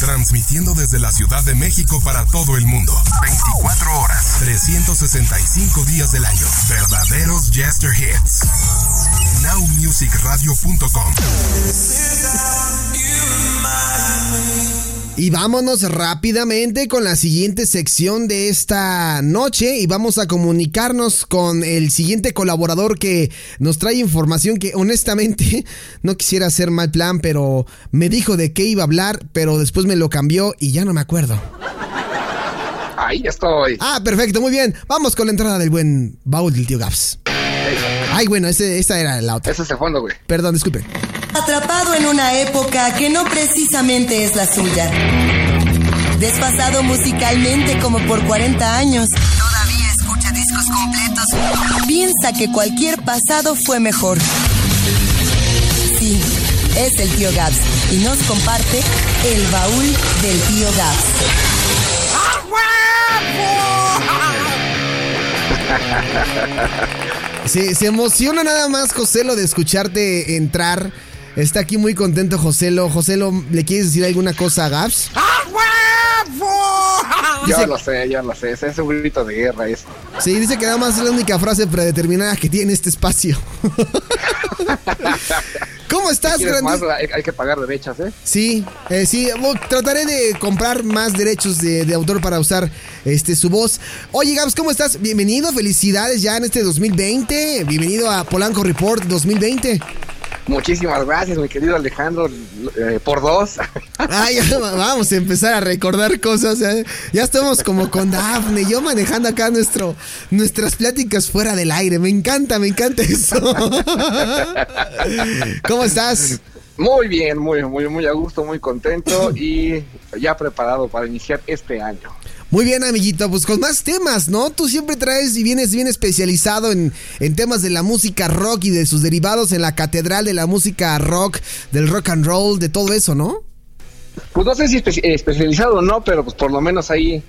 [0.00, 2.98] Transmitiendo desde la Ciudad de México para todo el mundo.
[3.20, 6.46] 24 horas, 365 días del año.
[6.70, 8.46] Verdaderos Jester Hits.
[9.42, 11.14] NowMusicRadio.com.
[15.16, 21.62] Y vámonos rápidamente con la siguiente sección de esta noche y vamos a comunicarnos con
[21.62, 25.66] el siguiente colaborador que nos trae información que honestamente
[26.02, 29.84] no quisiera hacer mal plan, pero me dijo de qué iba a hablar, pero después
[29.84, 31.38] me lo cambió y ya no me acuerdo.
[32.96, 33.76] Ahí estoy.
[33.80, 34.74] Ah, perfecto, muy bien.
[34.86, 37.18] Vamos con la entrada del buen baúl del tío Gaps.
[38.12, 39.52] Ay, bueno, ese, esa era la otra.
[39.52, 40.14] Ese es el fondo, güey.
[40.26, 40.84] Perdón, disculpe.
[41.34, 44.90] Atrapado en una época que no precisamente es la suya.
[46.18, 49.08] Desfasado musicalmente como por 40 años.
[49.10, 51.26] Todavía escucha discos completos.
[51.86, 54.18] Piensa que cualquier pasado fue mejor.
[55.98, 56.20] Sí,
[56.76, 57.58] es el tío Gabs
[57.92, 58.82] y nos comparte
[59.24, 59.84] el baúl
[60.22, 61.04] del tío Gabs.
[67.46, 70.92] Se, se emociona nada más, Joselo, de escucharte entrar.
[71.36, 72.88] Está aquí muy contento, Joselo.
[72.90, 75.10] Joselo, ¿le quieres decir alguna cosa a Gaps?
[77.46, 78.52] Yo lo sé, yo lo sé.
[78.52, 79.86] Es un grito de guerra eso.
[80.20, 83.38] Sí, dice que nada más es la única frase predeterminada que tiene este espacio.
[85.88, 86.84] ¿Cómo estás, ¿Quieres Grandi?
[86.84, 86.96] más?
[86.98, 88.12] Hay, hay que pagar derechos, ¿eh?
[88.22, 92.70] Sí, eh, sí, bueno, trataré de comprar más derechos de, de autor para usar
[93.04, 93.80] este su voz.
[94.12, 95.00] Oye, Gabs, ¿cómo estás?
[95.00, 97.64] Bienvenido, felicidades ya en este 2020.
[97.64, 99.80] Bienvenido a Polanco Report 2020.
[100.46, 102.28] Muchísimas gracias, mi querido Alejandro,
[102.76, 103.56] eh, por dos.
[104.32, 106.60] Ya vamos a empezar a recordar cosas.
[106.62, 106.84] ¿eh?
[107.12, 109.94] Ya estamos como con Dafne, yo manejando acá nuestro,
[110.30, 111.98] nuestras pláticas fuera del aire.
[111.98, 113.36] Me encanta, me encanta eso.
[115.68, 116.40] ¿Cómo estás?
[116.76, 119.84] Muy bien, muy, muy, muy a gusto, muy contento y
[120.18, 122.10] ya preparado para iniciar este año.
[122.50, 124.50] Muy bien, amiguito, pues con más temas, ¿no?
[124.50, 128.70] Tú siempre traes y vienes bien especializado en, en temas de la música rock y
[128.70, 131.38] de sus derivados en la catedral de la música rock,
[131.70, 133.44] del rock and roll, de todo eso, ¿no?
[134.32, 137.22] Pues no sé si espe- especializado o no, pero pues por lo menos ahí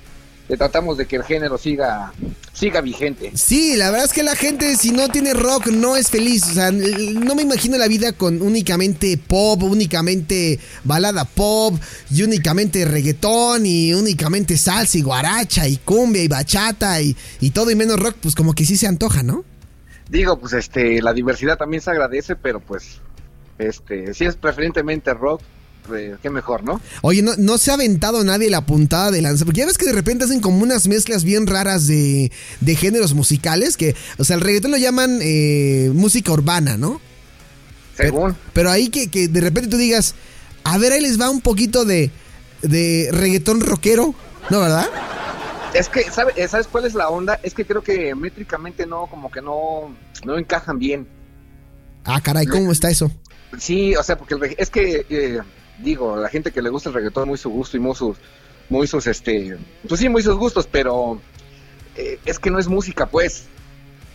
[0.58, 2.12] tratamos de que el género siga,
[2.54, 3.32] siga vigente.
[3.36, 6.44] Sí, la verdad es que la gente si no tiene rock no es feliz.
[6.50, 11.76] O sea, no me imagino la vida con únicamente pop, únicamente balada pop,
[12.10, 17.72] y únicamente reggaetón, y únicamente salsa y guaracha, y cumbia y bachata, y, y todo
[17.72, 19.44] y menos rock, pues como que sí se antoja, ¿no?
[20.10, 23.00] Digo, pues este, la diversidad también se agradece, pero pues,
[23.58, 25.42] este, si es preferentemente rock,
[25.96, 26.82] eh, qué mejor, ¿no?
[27.02, 29.86] Oye, no, no se ha aventado nadie la puntada de lanza, porque ya ves que
[29.86, 34.36] de repente hacen como unas mezclas bien raras de, de géneros musicales, que, o sea,
[34.36, 37.02] el reggaetón lo llaman eh, música urbana, ¿no?
[37.96, 38.36] Según.
[38.54, 40.16] Pero ahí que, que de repente tú digas,
[40.64, 42.12] a ver, ahí les va un poquito de,
[42.62, 44.16] de reggaetón rockero,
[44.50, 44.88] ¿no, verdad?
[45.74, 47.40] Es que, ¿sabe- eh, ¿sabes cuál es la onda?
[47.44, 51.08] Es que creo que métricamente no, como que no, no encajan bien.
[52.04, 53.12] Ah, caray, ¿cómo está eso?
[53.58, 55.40] Sí, o sea, porque el es que, eh,
[55.84, 58.18] digo, la gente que le gusta el reggaetón muy su gusto y muy sus,
[58.70, 61.22] muy sus, este, pues sí, muy sus gustos, pero
[61.96, 63.44] eh, es que no es música, pues.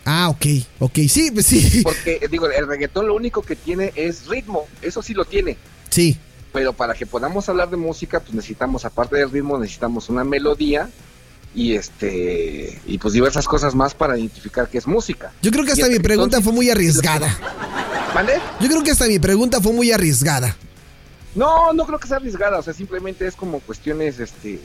[0.05, 0.45] Ah, ok,
[0.79, 5.01] ok, sí, pues sí, Porque, digo, el reggaetón lo único que tiene es ritmo, eso
[5.01, 5.57] sí lo tiene.
[5.89, 6.17] sí,
[6.53, 10.89] Pero para que podamos hablar de música, pues necesitamos, aparte del ritmo, necesitamos una melodía
[11.55, 15.31] y este y pues diversas cosas más para identificar qué es música.
[15.41, 17.35] yo creo que hasta mi pregunta fue muy arriesgada.
[18.13, 18.39] ¿Vale?
[18.59, 20.55] Yo creo que hasta mi pregunta fue muy arriesgada.
[21.37, 24.59] No, no creo que sea arriesgada, o sea, simplemente es como cuestiones, este,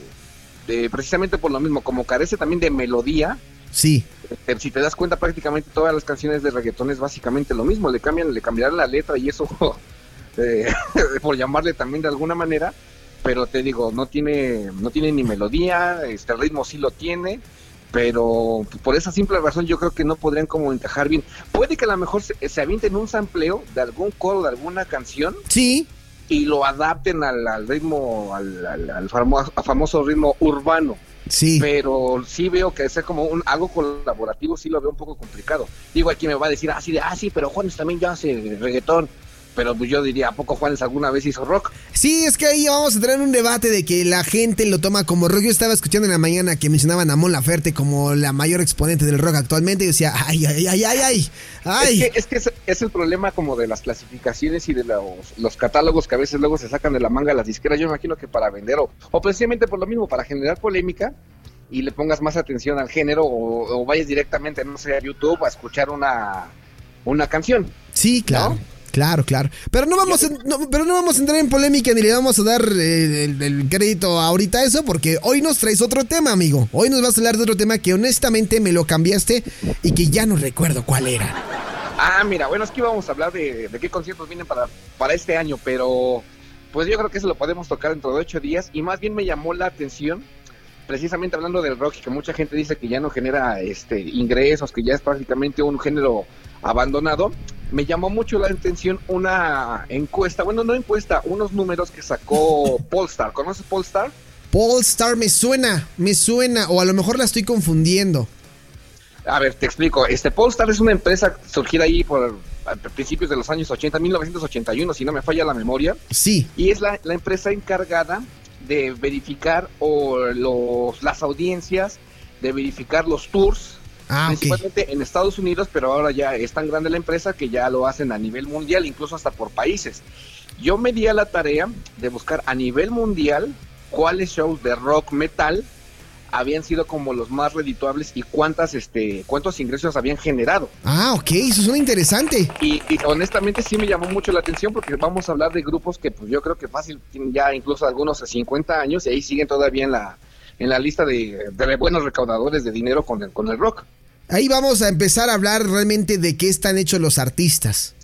[0.67, 3.39] de, precisamente por lo mismo, como carece también de melodía,
[3.73, 4.05] Sí,
[4.47, 7.91] eh, si te das cuenta prácticamente todas las canciones de reggaetón es básicamente lo mismo,
[7.91, 9.49] le cambian, le cambiarán la letra y eso,
[10.37, 10.71] eh,
[11.23, 12.75] por llamarle también de alguna manera,
[13.23, 17.41] pero te digo, no tiene, no tiene ni melodía, este ritmo sí lo tiene,
[17.93, 21.25] pero por esa simple razón yo creo que no podrían como encajar bien.
[21.51, 24.85] Puede que a lo mejor se, se avienten un sampleo de algún coro de alguna
[24.85, 25.87] canción sí,
[26.33, 30.97] y lo adapten al, al ritmo, al, al- al famo- famoso ritmo urbano.
[31.29, 31.59] sí.
[31.61, 35.67] Pero sí veo que ser como un algo colaborativo, sí lo veo un poco complicado.
[35.95, 38.57] Digo, aquí me va a decir así de, ah, sí, pero Juanes también ya hace
[38.61, 39.09] reggaetón.
[39.55, 41.73] Pero pues yo diría, ¿a poco Juanes alguna vez hizo rock?
[41.93, 44.79] Sí, es que ahí vamos a entrar en un debate de que la gente lo
[44.79, 45.43] toma como rock.
[45.43, 49.05] Yo estaba escuchando en la mañana que mencionaban a Mon Laferte como la mayor exponente
[49.05, 51.31] del rock actualmente y decía, ay, ay, ay, ay, ay.
[51.65, 52.03] ay.
[52.03, 55.57] Es que, es, que es, el problema como de las clasificaciones y de los, los,
[55.57, 57.79] catálogos que a veces luego se sacan de la manga las disqueras.
[57.79, 61.13] Yo me imagino que para vender o, o precisamente por lo mismo, para generar polémica
[61.71, 65.45] y le pongas más atención al género o, o vayas directamente, no sé, a YouTube
[65.45, 66.47] a escuchar una,
[67.05, 67.67] una canción.
[67.93, 68.51] Sí, claro.
[68.51, 68.59] ¿no?
[68.93, 69.51] Claro, claro.
[69.71, 72.39] Pero no vamos, a, no, pero no vamos a entrar en polémica ni le vamos
[72.39, 76.31] a dar eh, el, el, crédito ahorita a eso, porque hoy nos traes otro tema,
[76.31, 76.69] amigo.
[76.73, 79.43] Hoy nos vas a hablar de otro tema que honestamente me lo cambiaste
[79.83, 81.35] y que ya no recuerdo cuál era.
[81.99, 84.67] Ah, mira, bueno, es que íbamos a hablar de, de qué conciertos vienen para,
[84.99, 86.23] para este año, pero
[86.73, 89.15] pues yo creo que eso lo podemos tocar dentro de ocho días y más bien
[89.15, 90.23] me llamó la atención
[90.87, 94.83] precisamente hablando del rock, que mucha gente dice que ya no genera este ingresos, que
[94.83, 96.27] ya es prácticamente un género
[96.61, 97.33] abandonado,
[97.73, 103.33] me llamó mucho la atención una encuesta, bueno, no encuesta, unos números que sacó Polestar.
[103.33, 104.11] ¿Conoces Polestar?
[104.51, 108.29] Polestar me suena, me suena, o a lo mejor la estoy confundiendo.
[109.25, 110.07] A ver, te explico.
[110.07, 114.95] Este Polestar es una empresa surgida ahí por a principios de los años 80, 1981,
[114.95, 115.97] si no me falla la memoria.
[116.11, 116.47] Sí.
[116.57, 118.23] Y es la, la empresa encargada
[118.67, 121.99] de verificar o los, las audiencias,
[122.41, 123.79] de verificar los tours,
[124.13, 124.95] ah, principalmente okay.
[124.95, 128.13] en Estados Unidos, pero ahora ya es tan grande la empresa que ya lo hacen
[128.13, 130.03] a nivel mundial, incluso hasta por países.
[130.61, 133.55] Yo me di a la tarea de buscar a nivel mundial
[133.91, 135.65] cuáles shows de rock metal
[136.33, 140.69] habían sido como los más redituables y cuántas este cuántos ingresos habían generado.
[140.83, 142.51] Ah, ok, eso suena interesante.
[142.61, 145.99] Y, y, honestamente sí me llamó mucho la atención porque vamos a hablar de grupos
[145.99, 149.23] que pues yo creo que fácil tienen ya incluso algunos de 50 años y ahí
[149.23, 150.17] siguen todavía en la
[150.59, 153.85] en la lista de, de buenos recaudadores de dinero con el, con el rock.
[154.33, 157.95] Ahí vamos a empezar a hablar realmente de qué están hechos los artistas.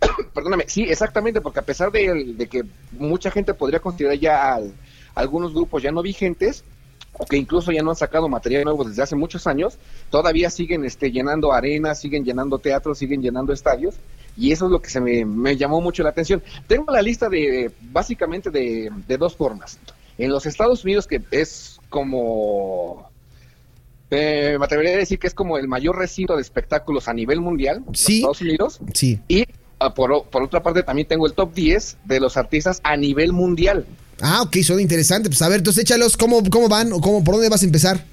[0.34, 2.62] Perdóname, sí, exactamente, porque a pesar de, que
[2.92, 4.72] mucha gente podría considerar ya al,
[5.16, 6.62] algunos grupos ya no vigentes,
[7.14, 9.78] o que incluso ya no han sacado material nuevo desde hace muchos años,
[10.10, 13.96] todavía siguen este, llenando arenas, siguen llenando teatros, siguen llenando estadios,
[14.36, 16.40] y eso es lo que se me, me llamó mucho la atención.
[16.68, 19.80] Tengo la lista de, básicamente, de, de, dos formas.
[20.18, 23.11] En los Estados Unidos, que es como...
[24.14, 27.40] Eh, me atrevería a decir que es como el mayor recinto de espectáculos a nivel
[27.40, 29.18] mundial, sí, Estados Unidos, sí.
[29.26, 32.94] y uh, por, por otra parte también tengo el top 10 de los artistas a
[32.98, 33.86] nivel mundial.
[34.20, 35.30] Ah, ok, son interesantes.
[35.30, 38.04] Pues a ver, entonces échalos, ¿cómo, cómo van o cómo, por dónde vas a empezar?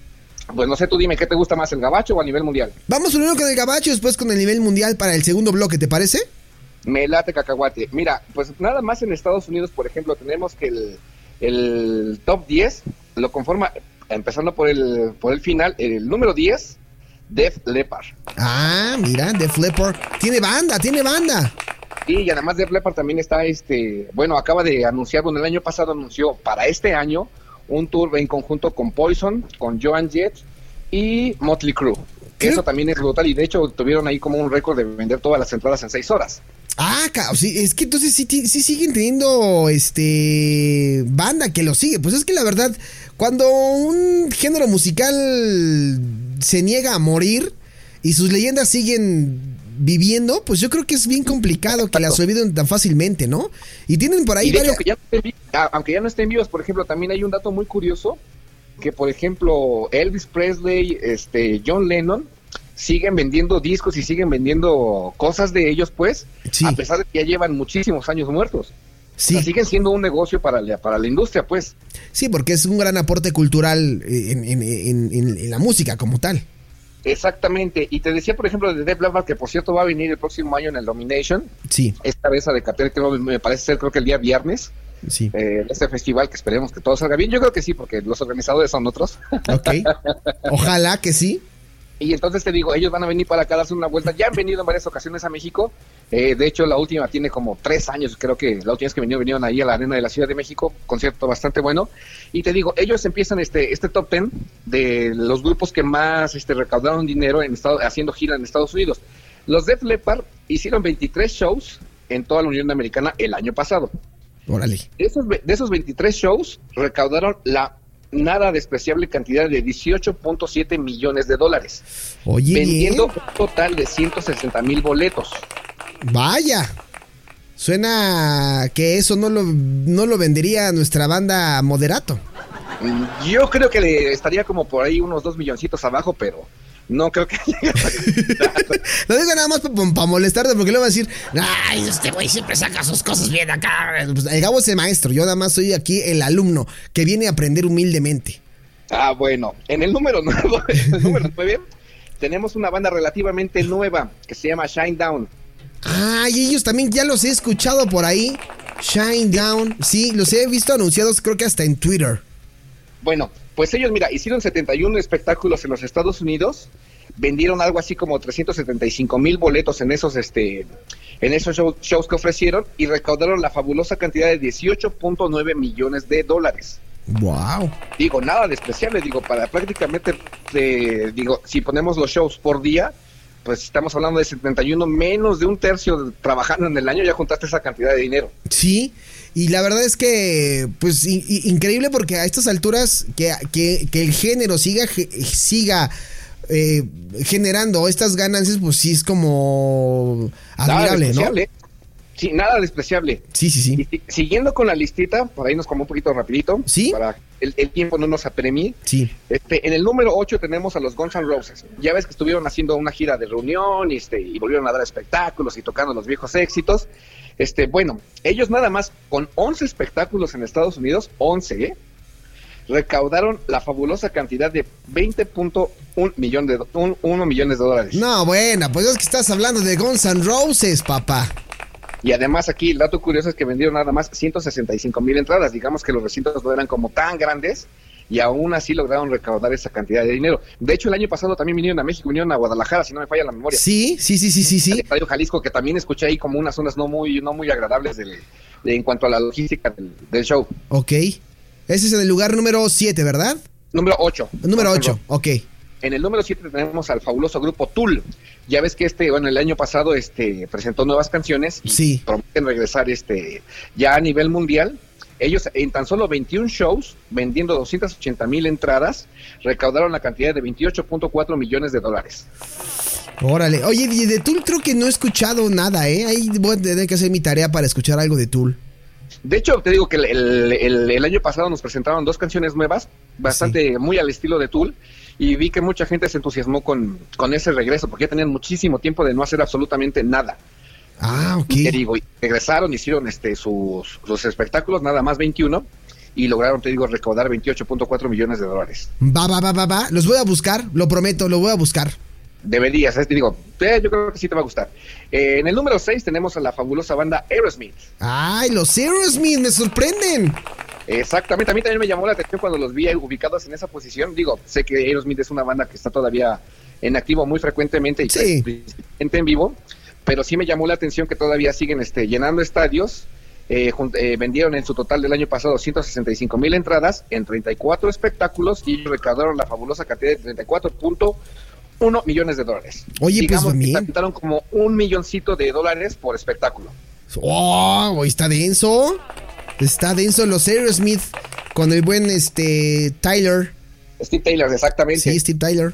[0.55, 2.71] Pues no sé, tú dime, ¿qué te gusta más, el gabacho o a nivel mundial?
[2.87, 5.89] Vamos primero con el gabacho, después con el nivel mundial para el segundo bloque, ¿te
[5.89, 6.19] parece?
[6.85, 7.89] Me late cacahuate.
[7.91, 10.97] Mira, pues nada más en Estados Unidos, por ejemplo, tenemos que el,
[11.41, 12.83] el top 10
[13.15, 13.71] lo conforma,
[14.09, 16.77] empezando por el, por el final, el número 10,
[17.29, 18.05] Def Leppard.
[18.37, 19.95] Ah, mira, Def Leppard.
[20.19, 21.53] Tiene banda, tiene banda.
[22.07, 25.61] Sí, y además Def Leppard también está, este, bueno, acaba de anunciar, bueno, el año
[25.61, 27.27] pasado anunció para este año
[27.67, 30.33] un tour en conjunto con Poison, con Joan Jett
[30.89, 31.93] y Motley Crue.
[32.39, 32.47] ¿Qué?
[32.47, 35.39] Eso también es brutal y de hecho tuvieron ahí como un récord de vender todas
[35.39, 36.41] las entradas en seis horas.
[36.81, 41.99] Ah, sí, es que entonces sí, sí, siguen teniendo este banda que lo sigue.
[41.99, 42.73] Pues es que la verdad,
[43.17, 45.99] cuando un género musical
[46.39, 47.51] se niega a morir
[48.01, 52.53] y sus leyendas siguen viviendo, pues yo creo que es bien complicado que las olviden
[52.53, 53.51] tan fácilmente, ¿no?
[53.87, 56.85] Y tienen por ahí hecho, aunque, ya no aunque ya no estén vivos, por ejemplo,
[56.85, 58.17] también hay un dato muy curioso
[58.79, 62.25] que por ejemplo Elvis Presley, este John Lennon
[62.79, 66.65] siguen vendiendo discos y siguen vendiendo cosas de ellos, pues, sí.
[66.65, 68.71] a pesar de que ya llevan muchísimos años muertos.
[69.17, 69.35] Sí.
[69.35, 71.75] O sea, siguen siendo un negocio para la, para la industria, pues.
[72.13, 76.41] Sí, porque es un gran aporte cultural en, en, en, en la música como tal.
[77.03, 77.85] Exactamente.
[77.89, 80.17] Y te decía, por ejemplo, de Def Leppard, que por cierto va a venir el
[80.17, 81.43] próximo año en el Domination.
[81.69, 81.93] Sí.
[82.03, 84.71] Esta vez a de cartel, que me parece ser, creo que el día viernes.
[85.07, 85.31] Sí.
[85.33, 87.29] Eh, este festival que esperemos que todo salga bien.
[87.29, 89.19] Yo creo que sí, porque los organizadores son otros.
[89.49, 89.69] Ok.
[90.51, 91.41] Ojalá que sí.
[91.99, 94.11] Y entonces te digo, ellos van a venir para acá a darse una vuelta.
[94.11, 95.71] Ya han venido en varias ocasiones a México.
[96.09, 98.15] Eh, de hecho, la última tiene como tres años.
[98.17, 100.27] Creo que la última vez que vinieron, vinieron ahí a la arena de la Ciudad
[100.27, 100.73] de México.
[100.85, 101.89] Concierto bastante bueno.
[102.31, 104.31] Y te digo, ellos empiezan este este top ten
[104.65, 109.01] de los grupos que más este, recaudaron dinero en estado, haciendo gira en Estados Unidos.
[109.45, 113.89] Los Def Leppard hicieron 23 shows en toda la Unión Americana el año pasado.
[114.47, 114.77] Órale.
[114.97, 117.75] De esos, de esos 23 shows, recaudaron la
[118.11, 121.83] nada despreciable cantidad de 18.7 millones de dólares.
[122.25, 125.31] Oye, vendiendo un total de 160 mil boletos.
[126.11, 126.69] Vaya.
[127.55, 132.17] Suena que eso no lo, no lo vendería nuestra banda Moderato.
[133.27, 136.47] Yo creo que le estaría como por ahí unos dos milloncitos abajo, pero
[136.89, 137.37] No creo que
[139.07, 141.07] Lo digo nada más para molestarte porque le va a decir,
[141.67, 144.07] ay, este güey siempre saca sus cosas bien acá.
[144.11, 147.27] Pues, el Gabo es el maestro, yo nada más soy aquí el alumno que viene
[147.27, 148.41] a aprender humildemente.
[148.89, 150.41] Ah, bueno, en el número 9,
[150.93, 151.59] el número 9
[152.19, 155.29] tenemos una banda relativamente nueva que se llama Shine Down.
[155.83, 158.35] Ah, y ellos también ya los he escuchado por ahí.
[158.81, 162.21] Shine Down, sí, los he visto anunciados creo que hasta en Twitter.
[163.01, 163.29] Bueno,
[163.59, 166.69] pues ellos, mira, hicieron 71 espectáculos en los Estados Unidos,
[167.17, 170.65] vendieron algo así como 375 mil boletos en esos, este,
[171.19, 176.79] en esos shows que ofrecieron y recaudaron la fabulosa cantidad de 18.9 millones de dólares.
[177.07, 177.69] Wow.
[177.97, 180.15] Digo, nada despreciable, digo, para prácticamente,
[180.53, 182.93] eh, digo, si ponemos los shows por día,
[183.43, 187.45] pues estamos hablando de 71, menos de un tercio trabajando en el año, ya juntaste
[187.45, 188.31] esa cantidad de dinero.
[188.49, 188.93] Sí,
[189.33, 194.57] y la verdad es que, pues, increíble porque a estas alturas que, que, el género
[194.57, 195.89] siga, siga
[196.49, 196.83] eh,
[197.23, 201.31] generando estas ganancias, pues sí es como admirable, ¿no?
[202.19, 203.21] Sí, nada despreciable.
[203.31, 204.01] Sí, sí, sí.
[204.09, 206.61] siguiendo con la listita, por ahí nos como un poquito rapidito.
[206.65, 206.91] Sí.
[206.91, 208.73] Para el, tiempo no nos apremie.
[208.83, 209.09] Sí.
[209.29, 211.65] Este, en el número 8 tenemos a los Guns N' Roses.
[211.79, 214.81] Ya ves que estuvieron haciendo una gira de reunión y, este, y volvieron a dar
[214.81, 216.89] espectáculos y tocando los viejos éxitos.
[217.37, 221.77] Este, bueno, ellos nada más con 11 espectáculos en Estados Unidos, 11, ¿eh?
[222.67, 226.59] recaudaron la fabulosa cantidad de 20.1 millón de,
[227.25, 227.95] millones de dólares.
[227.95, 231.29] No, bueno, pues es que estás hablando de Guns N' Roses, papá.
[232.01, 235.51] Y además aquí el dato curioso es que vendieron nada más 165 mil entradas.
[235.51, 237.67] Digamos que los recintos no eran como tan grandes
[238.09, 240.41] y aún así lograron recaudar esa cantidad de dinero.
[240.59, 243.07] De hecho, el año pasado también vinieron a México, vinieron a Guadalajara, si no me
[243.07, 243.57] falla la memoria.
[243.57, 244.59] Sí, sí, sí, sí, sí.
[244.59, 244.79] sí.
[244.79, 247.97] Estadio Jalisco, que también escuché ahí como unas zonas no muy, no muy agradables
[248.63, 249.73] en cuanto a la logística
[250.09, 250.47] del, show.
[250.69, 250.91] Ok.
[250.91, 251.21] Ese
[251.67, 253.37] es en el lugar número 7, ¿verdad?
[253.71, 254.29] Número 8.
[254.41, 255.27] Número 8, ok.
[255.81, 258.03] En el número 7 tenemos al fabuloso grupo Tool.
[258.47, 262.89] Ya ves que este, bueno, el año pasado este presentó nuevas canciones y prometen regresar
[262.89, 263.41] este
[263.75, 264.77] ya a nivel mundial.
[265.19, 269.07] Ellos en tan solo 21 shows, vendiendo 280 mil entradas,
[269.43, 272.25] recaudaron la cantidad de 28.4 millones de dólares.
[273.21, 276.05] Órale, oye, de Tool creo que no he escuchado nada, ¿eh?
[276.05, 278.55] Ahí voy a tener que hacer mi tarea para escuchar algo de Tool.
[279.23, 283.97] De hecho, te digo que el, año pasado nos presentaron dos canciones nuevas, bastante muy
[283.97, 284.73] al estilo de Tool,
[285.19, 288.79] y vi que mucha gente se entusiasmó con, con ese regreso, porque ya tenían muchísimo
[288.79, 290.37] tiempo de no hacer absolutamente nada.
[290.99, 291.45] Ah, ok.
[291.49, 295.65] Y te digo, regresaron, hicieron este sus, sus espectáculos, nada más 21,
[296.15, 298.89] y lograron, te digo, recaudar 28.4 millones de dólares.
[299.01, 299.87] Va, va, va, va, va.
[299.91, 301.91] Los voy a buscar, lo prometo, lo voy a buscar.
[302.41, 304.69] Deberías, te digo, eh, yo creo que sí te va a gustar.
[305.11, 307.75] Eh, en el número 6 tenemos a la fabulosa banda Aerosmith.
[307.99, 310.33] ¡Ay, los Aerosmith me sorprenden!
[310.89, 314.15] Exactamente, a mí también me llamó la atención cuando los vi ubicados en esa posición.
[314.15, 316.39] Digo, sé que Aerosmith es una banda que está todavía
[316.81, 318.63] en activo muy frecuentemente y sí.
[318.97, 319.53] en vivo,
[320.03, 323.05] pero sí me llamó la atención que todavía siguen este, llenando estadios.
[323.49, 328.63] Eh, eh, vendieron en su total del año pasado 165 mil entradas en 34 espectáculos
[328.65, 332.85] y recaudaron la fabulosa cantidad de 34.1 millones de dólares.
[332.99, 333.87] Oye, pues también.
[334.13, 336.71] como un milloncito de dólares por espectáculo.
[337.21, 338.03] ¡Oh!
[338.05, 338.99] Está denso.
[339.59, 341.01] Está denso los Aerosmith
[341.53, 343.51] con el buen este Tyler.
[344.01, 345.01] Steve Taylor, exactamente.
[345.01, 345.73] Sí, Steve Tyler.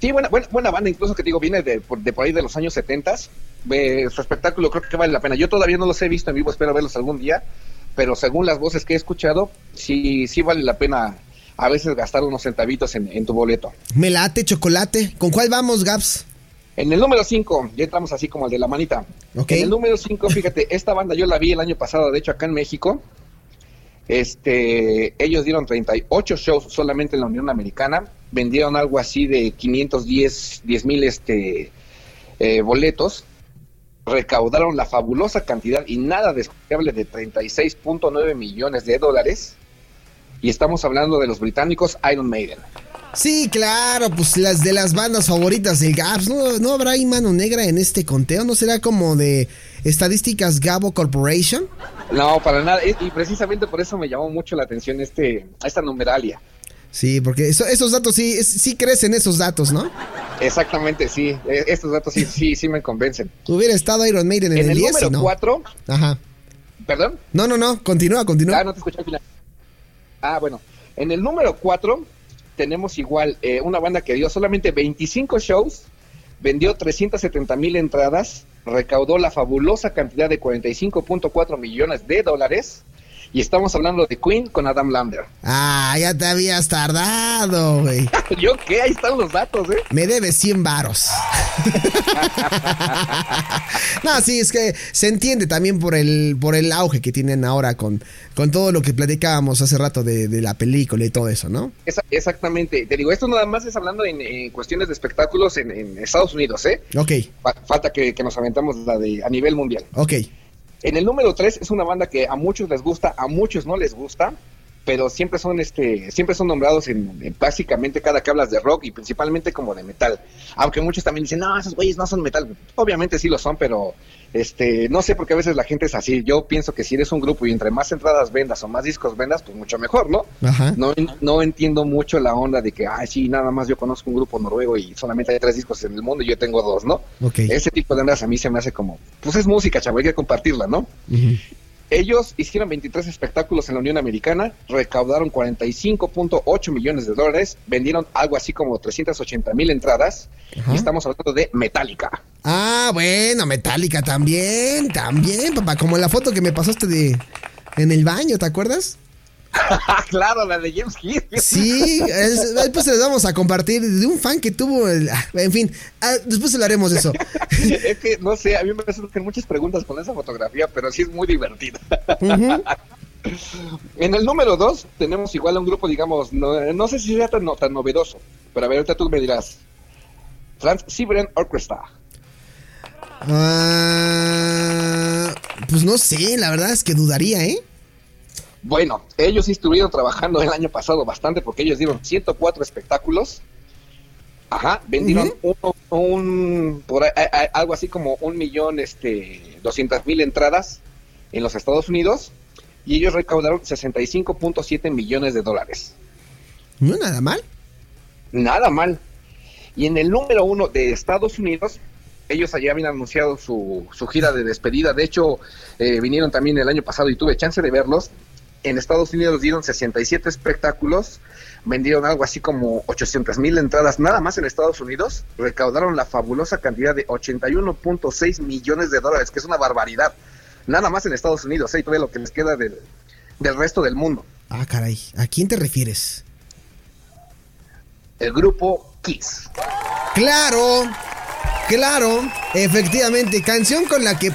[0.00, 2.74] Sí, buena, buena, banda, incluso que te digo, viene de por, ahí de los años
[2.74, 3.16] 70.
[3.16, 5.34] su espectáculo creo que vale la pena.
[5.34, 7.42] Yo todavía no los he visto en vivo, espero verlos algún día,
[7.96, 11.16] pero según las voces que he escuchado, sí, sí vale la pena
[11.56, 13.72] a veces gastar unos centavitos en, tu boleto.
[13.94, 15.14] Melate, chocolate.
[15.18, 16.26] ¿Con cuál vamos, Gaps?
[16.76, 19.06] En el número 5, ya entramos así como el de la manita.
[19.34, 19.58] Okay.
[19.58, 22.32] En el número 5, fíjate, esta banda yo la vi el año pasado, de hecho
[22.32, 23.00] acá en México.
[24.08, 30.62] Este, ellos dieron 38 shows solamente en la Unión Americana, vendieron algo así de 510
[30.84, 31.72] mil este,
[32.38, 33.24] eh, boletos,
[34.04, 39.56] recaudaron la fabulosa cantidad y nada despreciable de 36.9 millones de dólares.
[40.40, 42.58] Y estamos hablando de los británicos Iron Maiden.
[43.16, 46.28] Sí, claro, pues las de las bandas favoritas del Gaps.
[46.28, 48.44] ¿No, ¿No habrá ahí mano negra en este conteo?
[48.44, 49.48] ¿No será como de
[49.84, 51.66] estadísticas Gabo Corporation?
[52.12, 52.80] No, para nada.
[52.84, 56.38] Y precisamente por eso me llamó mucho la atención este, esta numeralia.
[56.90, 59.90] Sí, porque esos datos sí, sí crecen esos datos, ¿no?
[60.40, 61.38] Exactamente, sí.
[61.48, 63.30] E, estos datos sí, sí, sí me convencen.
[63.48, 65.62] Hubiera estado Iron Maiden en, en el, el número 4.
[65.88, 66.18] Ajá.
[66.86, 67.18] ¿Perdón?
[67.32, 67.82] No, no, no.
[67.82, 68.60] Continúa, continúa.
[68.60, 69.20] Ah, no te escuché al final.
[70.20, 70.60] Ah, bueno.
[70.96, 72.15] En el número 4
[72.56, 75.84] tenemos igual eh, una banda que dio solamente 25 shows,
[76.40, 82.84] vendió 370 mil entradas, recaudó la fabulosa cantidad de 45.4 millones de dólares
[83.32, 85.28] Y estamos hablando de Queen con Adam Lambert.
[85.42, 88.08] Ah, ya te habías tardado, güey.
[88.38, 88.82] ¿Yo qué?
[88.82, 89.82] Ahí están los datos, ¿eh?
[89.90, 91.08] Me debes 100 varos.
[94.02, 97.76] no, sí, es que se entiende también por el, por el auge que tienen ahora
[97.76, 98.02] con,
[98.34, 101.72] con todo lo que platicábamos hace rato de, la película y todo eso, ¿no?
[102.10, 102.86] exactamente.
[102.86, 106.82] Te digo, esto nada más es hablando en, cuestiones de espectáculos en, Estados Unidos, ¿eh?
[106.96, 107.12] Ok.
[107.66, 109.84] falta que, que, nos aventamos la de a nivel mundial.
[109.94, 110.12] Ok.
[110.82, 113.76] En el número 3 es una banda que a muchos les gusta, a muchos no
[113.76, 114.34] les gusta
[114.86, 118.92] pero siempre son este siempre son nombrados en, básicamente cada que hablas de rock y
[118.92, 120.20] principalmente como de metal.
[120.54, 123.94] Aunque muchos también dicen no esos güeyes no son metal obviamente sí lo son pero
[124.32, 126.22] este no sé por qué a veces la gente es así.
[126.22, 129.16] Yo pienso que si eres un grupo y entre más entradas vendas o más discos
[129.16, 130.24] vendas pues mucho mejor no
[130.76, 134.16] no no entiendo mucho la onda de que ay sí nada más yo conozco un
[134.16, 137.00] grupo noruego y solamente hay tres discos en el mundo y yo tengo dos no
[137.36, 140.04] ese tipo de ondas a mí se me hace como pues es música chavo hay
[140.04, 140.86] que compartirla no
[141.90, 148.36] ellos hicieron 23 espectáculos en la Unión Americana, recaudaron 45.8 millones de dólares, vendieron algo
[148.36, 150.28] así como 380 mil entradas
[150.72, 152.22] y estamos hablando de Metallica.
[152.44, 157.18] Ah, bueno, Metallica también, también, papá, como la foto que me pasaste de
[157.76, 158.98] en el baño, ¿te acuerdas?
[160.10, 161.24] claro, la de James Heath.
[161.38, 162.00] Sí,
[162.54, 164.88] después se las vamos a compartir de un fan que tuvo.
[164.88, 167.12] El, ah, en fin, ah, después hablaremos de eso.
[167.50, 171.02] es que, no sé, a mí me surgen muchas preguntas con esa fotografía, pero sí
[171.02, 171.80] es muy divertida.
[173.96, 177.44] En el número 2 tenemos igual a un grupo, digamos, no, sé si sea tan,
[177.58, 178.20] tan novedoso,
[178.54, 179.56] pero a ver, ahorita tú me dirás.
[180.60, 181.82] Trans Siberian Orchestra.
[183.22, 183.74] Ah,
[185.68, 187.58] pues no sé, la verdad es que dudaría, ¿eh?
[188.66, 193.40] Bueno, ellos estuvieron trabajando el año pasado bastante porque ellos dieron 104 espectáculos.
[194.50, 195.32] Ajá, vendieron
[195.90, 197.04] un, por
[197.52, 200.80] algo así como un millón, este, doscientas mil entradas
[201.30, 202.32] en los Estados Unidos
[202.84, 205.94] y ellos recaudaron 65.7 millones de dólares.
[206.80, 207.44] No nada mal.
[208.32, 208.98] Nada mal.
[209.76, 211.78] Y en el número uno de Estados Unidos,
[212.28, 214.92] ellos allá habían anunciado su, su gira de despedida.
[214.92, 215.38] De hecho,
[215.78, 218.10] eh, vinieron también el año pasado y tuve chance de verlos
[218.62, 221.20] en Estados Unidos dieron 67 espectáculos,
[221.64, 226.58] vendieron algo así como 800 mil entradas nada más en Estados Unidos, recaudaron la fabulosa
[226.58, 230.14] cantidad de 81.6 millones de dólares, que es una barbaridad,
[230.66, 231.80] nada más en Estados Unidos, ¿eh?
[231.80, 232.78] y todo lo que les queda del,
[233.38, 234.24] del resto del mundo.
[234.48, 236.24] Ah, caray, ¿a quién te refieres?
[238.18, 239.50] El grupo Kiss.
[240.14, 240.84] Claro,
[241.68, 242.22] claro,
[242.54, 244.32] efectivamente, canción con la que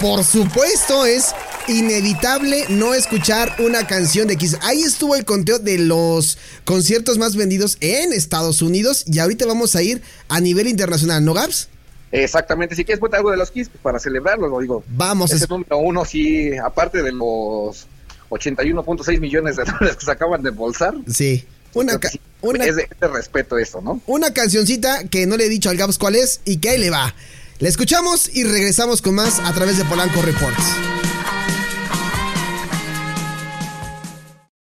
[0.00, 1.34] por supuesto es
[1.68, 4.56] inevitable no escuchar una canción de Kiss.
[4.62, 9.76] Ahí estuvo el conteo de los conciertos más vendidos en Estados Unidos y ahorita vamos
[9.76, 11.68] a ir a nivel internacional, ¿no, Gabs?
[12.10, 14.82] Exactamente, si quieres poner algo de los Kiss pues, para celebrarlo, lo digo.
[14.88, 15.30] Vamos.
[15.32, 17.86] Ese número uno, sí, aparte de los
[18.30, 20.94] 81.6 millones de dólares que se acaban de embolsar.
[21.06, 21.44] Sí.
[21.74, 22.00] Una,
[22.40, 24.00] una es, de, respeto esto, ¿no?
[24.06, 26.90] Una cancioncita que no le he dicho al Gabs cuál es y que ahí le
[26.90, 27.14] va.
[27.58, 30.97] La escuchamos y regresamos con más a través de Polanco Reports.